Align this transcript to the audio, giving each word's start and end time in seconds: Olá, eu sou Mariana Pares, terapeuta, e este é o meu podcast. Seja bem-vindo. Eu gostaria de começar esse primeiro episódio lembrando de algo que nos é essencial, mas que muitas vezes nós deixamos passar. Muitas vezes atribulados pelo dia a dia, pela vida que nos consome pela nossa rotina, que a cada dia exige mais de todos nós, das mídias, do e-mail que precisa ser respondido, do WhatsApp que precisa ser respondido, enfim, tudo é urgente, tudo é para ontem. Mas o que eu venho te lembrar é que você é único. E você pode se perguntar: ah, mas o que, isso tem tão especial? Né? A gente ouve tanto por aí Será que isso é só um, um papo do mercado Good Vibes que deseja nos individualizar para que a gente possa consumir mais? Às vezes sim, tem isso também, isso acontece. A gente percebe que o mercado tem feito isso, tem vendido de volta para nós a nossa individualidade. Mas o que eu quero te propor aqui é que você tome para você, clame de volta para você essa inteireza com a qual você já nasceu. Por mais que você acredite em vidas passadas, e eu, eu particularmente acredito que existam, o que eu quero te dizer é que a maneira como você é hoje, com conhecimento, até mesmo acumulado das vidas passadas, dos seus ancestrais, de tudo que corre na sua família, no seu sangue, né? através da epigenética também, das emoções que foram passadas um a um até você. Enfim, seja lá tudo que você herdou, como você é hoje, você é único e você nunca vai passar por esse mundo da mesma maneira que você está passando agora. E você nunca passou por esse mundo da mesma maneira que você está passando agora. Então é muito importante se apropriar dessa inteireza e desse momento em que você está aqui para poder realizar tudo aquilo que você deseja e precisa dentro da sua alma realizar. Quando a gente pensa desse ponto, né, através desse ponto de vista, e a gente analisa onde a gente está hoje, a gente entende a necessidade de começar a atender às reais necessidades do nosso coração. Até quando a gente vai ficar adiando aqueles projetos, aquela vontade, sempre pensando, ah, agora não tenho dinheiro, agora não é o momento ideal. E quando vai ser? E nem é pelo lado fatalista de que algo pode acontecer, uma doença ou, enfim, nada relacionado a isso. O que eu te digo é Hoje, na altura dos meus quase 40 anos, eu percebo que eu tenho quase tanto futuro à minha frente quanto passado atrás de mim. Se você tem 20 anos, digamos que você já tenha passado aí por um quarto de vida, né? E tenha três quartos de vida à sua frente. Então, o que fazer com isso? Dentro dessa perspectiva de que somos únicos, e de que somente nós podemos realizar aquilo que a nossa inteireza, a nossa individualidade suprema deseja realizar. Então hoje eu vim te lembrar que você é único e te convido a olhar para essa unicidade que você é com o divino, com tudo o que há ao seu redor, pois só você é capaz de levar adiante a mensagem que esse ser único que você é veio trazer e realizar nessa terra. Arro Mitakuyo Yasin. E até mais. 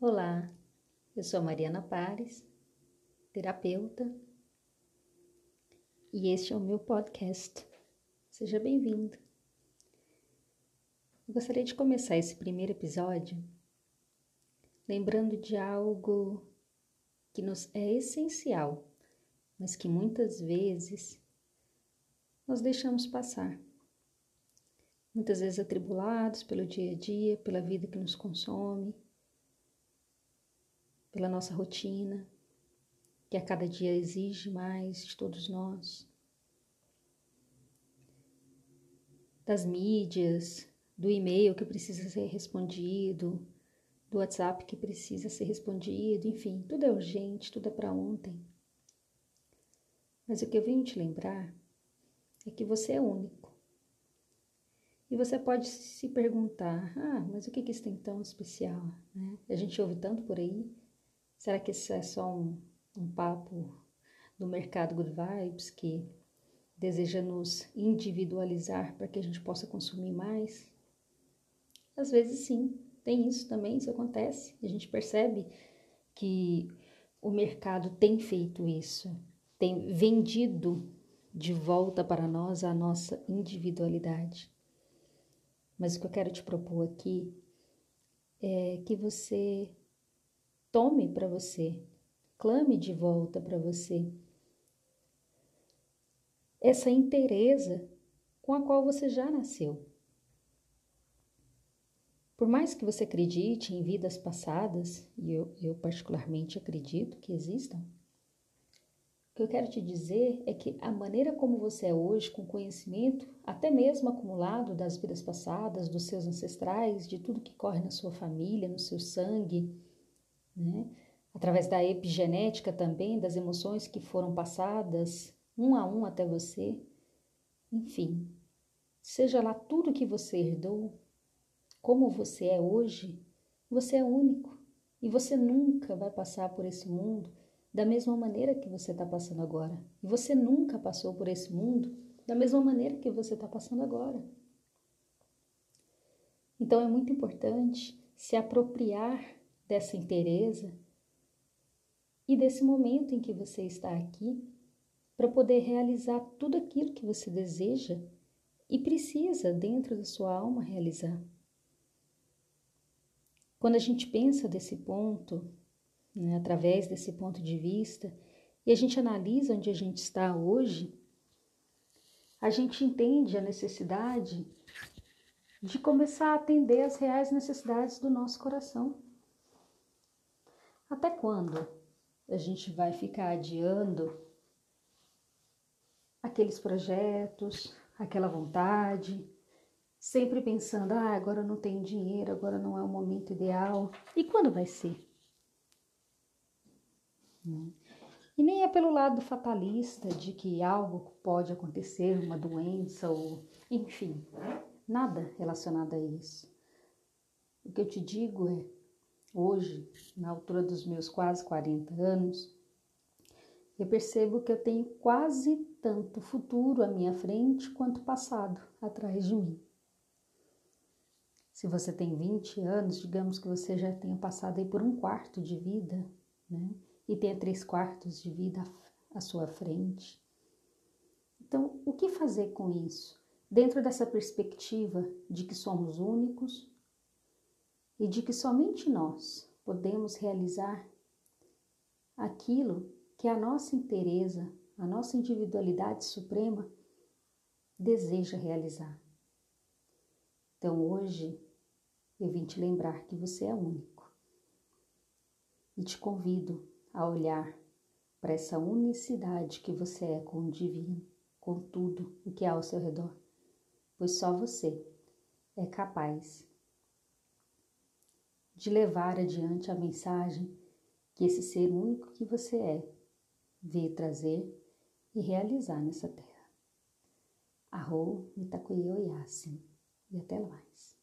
Olá, 0.00 0.48
eu 1.16 1.24
sou 1.24 1.42
Mariana 1.42 1.82
Pares, 1.82 2.46
terapeuta, 3.32 4.08
e 6.12 6.32
este 6.32 6.52
é 6.52 6.56
o 6.56 6.60
meu 6.60 6.78
podcast. 6.78 7.66
Seja 8.30 8.60
bem-vindo. 8.60 9.18
Eu 11.26 11.34
gostaria 11.34 11.64
de 11.64 11.74
começar 11.74 12.16
esse 12.16 12.36
primeiro 12.36 12.70
episódio 12.70 13.42
lembrando 14.86 15.36
de 15.36 15.56
algo 15.56 16.46
que 17.32 17.42
nos 17.42 17.68
é 17.74 17.94
essencial, 17.94 18.86
mas 19.58 19.74
que 19.74 19.88
muitas 19.88 20.40
vezes 20.40 21.20
nós 22.46 22.60
deixamos 22.60 23.04
passar. 23.04 23.60
Muitas 25.12 25.40
vezes 25.40 25.58
atribulados 25.58 26.44
pelo 26.44 26.64
dia 26.64 26.92
a 26.92 26.94
dia, 26.94 27.36
pela 27.38 27.60
vida 27.60 27.88
que 27.88 27.98
nos 27.98 28.14
consome 28.14 28.94
pela 31.18 31.28
nossa 31.28 31.52
rotina, 31.52 32.24
que 33.28 33.36
a 33.36 33.44
cada 33.44 33.66
dia 33.66 33.92
exige 33.92 34.52
mais 34.52 35.04
de 35.04 35.16
todos 35.16 35.48
nós, 35.48 36.08
das 39.44 39.66
mídias, 39.66 40.68
do 40.96 41.10
e-mail 41.10 41.56
que 41.56 41.64
precisa 41.64 42.08
ser 42.08 42.26
respondido, 42.26 43.44
do 44.08 44.18
WhatsApp 44.18 44.64
que 44.64 44.76
precisa 44.76 45.28
ser 45.28 45.42
respondido, 45.42 46.28
enfim, 46.28 46.64
tudo 46.68 46.84
é 46.84 46.92
urgente, 46.92 47.50
tudo 47.50 47.66
é 47.66 47.72
para 47.72 47.92
ontem. 47.92 48.40
Mas 50.24 50.40
o 50.40 50.48
que 50.48 50.56
eu 50.56 50.62
venho 50.62 50.84
te 50.84 50.96
lembrar 50.96 51.52
é 52.46 52.50
que 52.52 52.64
você 52.64 52.92
é 52.92 53.00
único. 53.00 53.52
E 55.10 55.16
você 55.16 55.36
pode 55.36 55.66
se 55.66 56.08
perguntar: 56.10 56.96
ah, 56.96 57.26
mas 57.32 57.48
o 57.48 57.50
que, 57.50 57.68
isso 57.68 57.82
tem 57.82 57.96
tão 57.96 58.22
especial? 58.22 58.94
Né? 59.12 59.36
A 59.48 59.56
gente 59.56 59.82
ouve 59.82 59.96
tanto 59.96 60.22
por 60.22 60.38
aí 60.38 60.70
Será 61.38 61.60
que 61.60 61.70
isso 61.70 61.92
é 61.92 62.02
só 62.02 62.36
um, 62.36 62.60
um 62.96 63.08
papo 63.12 63.72
do 64.36 64.46
mercado 64.46 64.94
Good 64.94 65.12
Vibes 65.12 65.70
que 65.70 66.04
deseja 66.76 67.22
nos 67.22 67.68
individualizar 67.76 68.96
para 68.96 69.06
que 69.06 69.20
a 69.20 69.22
gente 69.22 69.40
possa 69.40 69.66
consumir 69.66 70.12
mais? 70.12 70.68
Às 71.96 72.10
vezes 72.10 72.40
sim, 72.40 72.76
tem 73.04 73.28
isso 73.28 73.48
também, 73.48 73.76
isso 73.76 73.90
acontece. 73.90 74.56
A 74.60 74.66
gente 74.66 74.88
percebe 74.88 75.46
que 76.12 76.68
o 77.22 77.30
mercado 77.30 77.90
tem 77.90 78.18
feito 78.18 78.66
isso, 78.66 79.16
tem 79.58 79.92
vendido 79.94 80.92
de 81.32 81.52
volta 81.52 82.02
para 82.02 82.26
nós 82.26 82.64
a 82.64 82.74
nossa 82.74 83.22
individualidade. 83.28 84.52
Mas 85.78 85.94
o 85.94 86.00
que 86.00 86.06
eu 86.06 86.10
quero 86.10 86.32
te 86.32 86.42
propor 86.42 86.88
aqui 86.88 87.32
é 88.40 88.82
que 88.84 88.96
você 88.96 89.70
tome 90.78 91.08
para 91.08 91.26
você, 91.26 91.76
clame 92.36 92.76
de 92.76 92.92
volta 92.92 93.40
para 93.40 93.58
você 93.58 94.12
essa 96.60 96.88
inteireza 96.88 97.84
com 98.40 98.54
a 98.54 98.62
qual 98.62 98.84
você 98.84 99.08
já 99.08 99.28
nasceu. 99.28 99.84
Por 102.36 102.46
mais 102.46 102.74
que 102.74 102.84
você 102.84 103.02
acredite 103.02 103.74
em 103.74 103.82
vidas 103.82 104.16
passadas, 104.16 105.04
e 105.18 105.32
eu, 105.32 105.52
eu 105.60 105.74
particularmente 105.74 106.58
acredito 106.58 107.18
que 107.18 107.32
existam, 107.32 107.78
o 107.78 109.34
que 109.34 109.42
eu 109.42 109.48
quero 109.48 109.68
te 109.68 109.80
dizer 109.80 110.40
é 110.46 110.54
que 110.54 110.78
a 110.80 110.92
maneira 110.92 111.32
como 111.32 111.58
você 111.58 111.86
é 111.86 111.94
hoje, 111.94 112.30
com 112.30 112.46
conhecimento, 112.46 113.28
até 113.42 113.68
mesmo 113.68 114.10
acumulado 114.10 114.76
das 114.76 114.96
vidas 114.96 115.22
passadas, 115.22 115.88
dos 115.88 116.04
seus 116.04 116.24
ancestrais, 116.24 117.08
de 117.08 117.18
tudo 117.18 117.40
que 117.40 117.54
corre 117.54 117.80
na 117.80 117.90
sua 117.90 118.12
família, 118.12 118.68
no 118.68 118.78
seu 118.78 119.00
sangue, 119.00 119.76
né? 120.60 120.90
através 121.34 121.68
da 121.68 121.84
epigenética 121.84 122.72
também, 122.72 123.18
das 123.18 123.36
emoções 123.36 123.86
que 123.86 124.00
foram 124.00 124.34
passadas 124.34 125.32
um 125.56 125.76
a 125.76 125.86
um 125.86 126.04
até 126.04 126.26
você. 126.26 126.76
Enfim, 127.70 128.28
seja 129.00 129.40
lá 129.42 129.54
tudo 129.54 129.92
que 129.92 130.04
você 130.04 130.38
herdou, 130.38 131.00
como 131.80 132.10
você 132.10 132.46
é 132.46 132.60
hoje, 132.60 133.24
você 133.70 133.96
é 133.96 134.04
único 134.04 134.58
e 135.00 135.08
você 135.08 135.36
nunca 135.36 135.94
vai 135.94 136.10
passar 136.10 136.48
por 136.48 136.64
esse 136.64 136.88
mundo 136.88 137.30
da 137.72 137.84
mesma 137.84 138.16
maneira 138.16 138.54
que 138.54 138.68
você 138.68 138.90
está 138.90 139.06
passando 139.06 139.42
agora. 139.42 139.78
E 140.02 140.06
você 140.06 140.34
nunca 140.34 140.78
passou 140.78 141.14
por 141.14 141.28
esse 141.28 141.52
mundo 141.52 141.96
da 142.26 142.34
mesma 142.34 142.60
maneira 142.60 142.96
que 142.96 143.10
você 143.10 143.34
está 143.34 143.46
passando 143.46 143.82
agora. 143.82 144.20
Então 146.58 146.80
é 146.80 146.88
muito 146.88 147.12
importante 147.12 147.96
se 148.16 148.34
apropriar 148.34 149.37
dessa 149.68 149.96
inteireza 149.96 150.74
e 152.26 152.36
desse 152.36 152.64
momento 152.64 153.14
em 153.14 153.20
que 153.20 153.32
você 153.32 153.62
está 153.62 153.96
aqui 153.96 154.42
para 155.16 155.28
poder 155.28 155.60
realizar 155.60 156.20
tudo 156.38 156.56
aquilo 156.56 156.92
que 156.92 157.04
você 157.04 157.30
deseja 157.30 158.00
e 158.68 158.78
precisa 158.78 159.52
dentro 159.52 159.96
da 159.96 160.04
sua 160.04 160.32
alma 160.34 160.62
realizar. 160.62 161.20
Quando 163.58 163.74
a 163.74 163.80
gente 163.80 164.06
pensa 164.06 164.48
desse 164.48 164.76
ponto, 164.76 165.50
né, 166.14 166.36
através 166.36 166.86
desse 166.86 167.12
ponto 167.12 167.42
de 167.42 167.56
vista, 167.58 168.14
e 168.64 168.70
a 168.70 168.74
gente 168.74 169.00
analisa 169.00 169.54
onde 169.54 169.70
a 169.70 169.74
gente 169.74 169.98
está 169.98 170.36
hoje, 170.36 170.94
a 172.40 172.50
gente 172.50 172.84
entende 172.84 173.36
a 173.36 173.40
necessidade 173.40 174.46
de 175.60 175.78
começar 175.78 176.32
a 176.32 176.34
atender 176.36 176.82
às 176.82 176.96
reais 176.96 177.32
necessidades 177.32 177.98
do 177.98 178.08
nosso 178.08 178.38
coração. 178.38 179.02
Até 180.98 181.10
quando 181.10 181.64
a 182.28 182.36
gente 182.36 182.72
vai 182.72 182.92
ficar 182.92 183.28
adiando 183.28 184.20
aqueles 186.20 186.58
projetos, 186.58 187.72
aquela 187.96 188.26
vontade, 188.26 189.24
sempre 189.96 190.42
pensando, 190.42 190.90
ah, 190.90 191.14
agora 191.14 191.44
não 191.44 191.54
tenho 191.54 191.84
dinheiro, 191.84 192.32
agora 192.32 192.58
não 192.58 192.76
é 192.76 192.82
o 192.82 192.88
momento 192.88 193.32
ideal. 193.32 193.92
E 194.16 194.24
quando 194.24 194.50
vai 194.50 194.66
ser? 194.66 195.00
E 198.36 198.42
nem 198.42 198.64
é 198.64 198.68
pelo 198.68 198.90
lado 198.90 199.20
fatalista 199.20 200.08
de 200.08 200.32
que 200.32 200.64
algo 200.64 201.12
pode 201.22 201.52
acontecer, 201.52 202.18
uma 202.18 202.36
doença 202.36 203.08
ou, 203.08 203.44
enfim, 203.70 204.26
nada 204.86 205.32
relacionado 205.38 205.94
a 205.94 206.00
isso. 206.00 206.52
O 207.64 207.70
que 207.70 207.82
eu 207.82 207.88
te 207.88 208.00
digo 208.00 208.48
é 208.48 208.77
Hoje, 209.32 209.90
na 210.16 210.30
altura 210.30 210.62
dos 210.62 210.86
meus 210.86 211.08
quase 211.08 211.44
40 211.44 211.94
anos, 211.94 212.56
eu 213.78 213.86
percebo 213.86 214.40
que 214.40 214.50
eu 214.50 214.62
tenho 214.62 214.84
quase 214.96 215.56
tanto 215.80 216.20
futuro 216.20 216.82
à 216.82 216.88
minha 216.88 217.14
frente 217.14 217.70
quanto 217.70 218.00
passado 218.00 218.60
atrás 218.80 219.26
de 219.26 219.36
mim. 219.36 219.60
Se 221.52 221.66
você 221.66 221.92
tem 221.92 222.16
20 222.16 222.60
anos, 222.60 223.00
digamos 223.00 223.38
que 223.38 223.48
você 223.48 223.76
já 223.76 223.92
tenha 223.92 224.16
passado 224.16 224.58
aí 224.58 224.64
por 224.64 224.82
um 224.82 224.96
quarto 224.96 225.42
de 225.42 225.56
vida, 225.56 226.08
né? 226.48 226.74
E 227.06 227.16
tenha 227.16 227.38
três 227.38 227.64
quartos 227.64 228.22
de 228.22 228.30
vida 228.30 228.62
à 229.14 229.20
sua 229.20 229.46
frente. 229.46 230.22
Então, 231.40 231.80
o 231.84 231.92
que 231.92 232.10
fazer 232.10 232.52
com 232.52 232.70
isso? 232.70 233.20
Dentro 233.50 233.82
dessa 233.82 234.06
perspectiva 234.06 235.08
de 235.28 235.44
que 235.44 235.54
somos 235.54 235.98
únicos, 235.98 236.70
e 237.98 238.06
de 238.06 238.22
que 238.22 238.32
somente 238.32 238.88
nós 238.88 239.50
podemos 239.64 240.14
realizar 240.16 240.88
aquilo 242.16 242.92
que 243.16 243.26
a 243.26 243.36
nossa 243.36 243.74
inteireza, 243.74 244.52
a 244.76 244.86
nossa 244.86 245.16
individualidade 245.16 246.04
suprema 246.04 246.70
deseja 247.78 248.36
realizar. 248.36 249.00
Então 250.56 250.88
hoje 250.88 251.40
eu 252.18 252.30
vim 252.30 252.44
te 252.44 252.60
lembrar 252.60 253.06
que 253.06 253.16
você 253.16 253.44
é 253.44 253.54
único 253.54 254.12
e 255.76 255.84
te 255.84 255.96
convido 255.98 256.68
a 256.92 257.08
olhar 257.08 257.56
para 258.20 258.32
essa 258.32 258.58
unicidade 258.58 259.60
que 259.60 259.72
você 259.72 260.04
é 260.04 260.20
com 260.20 260.46
o 260.46 260.50
divino, 260.50 261.06
com 261.38 261.60
tudo 261.60 262.20
o 262.24 262.32
que 262.32 262.44
há 262.44 262.52
ao 262.52 262.62
seu 262.62 262.80
redor, 262.80 263.16
pois 263.96 264.18
só 264.18 264.36
você 264.36 264.84
é 265.56 265.66
capaz 265.66 266.48
de 268.58 268.70
levar 268.70 269.20
adiante 269.20 269.70
a 269.70 269.74
mensagem 269.74 270.52
que 271.14 271.24
esse 271.24 271.42
ser 271.42 271.70
único 271.70 272.10
que 272.12 272.24
você 272.24 272.56
é 272.56 272.92
veio 273.62 273.94
trazer 273.94 274.52
e 275.14 275.20
realizar 275.20 275.80
nessa 275.80 276.08
terra. 276.08 276.50
Arro 277.70 278.32
Mitakuyo 278.36 278.98
Yasin. 279.06 279.64
E 280.10 280.18
até 280.18 280.40
mais. 280.40 280.97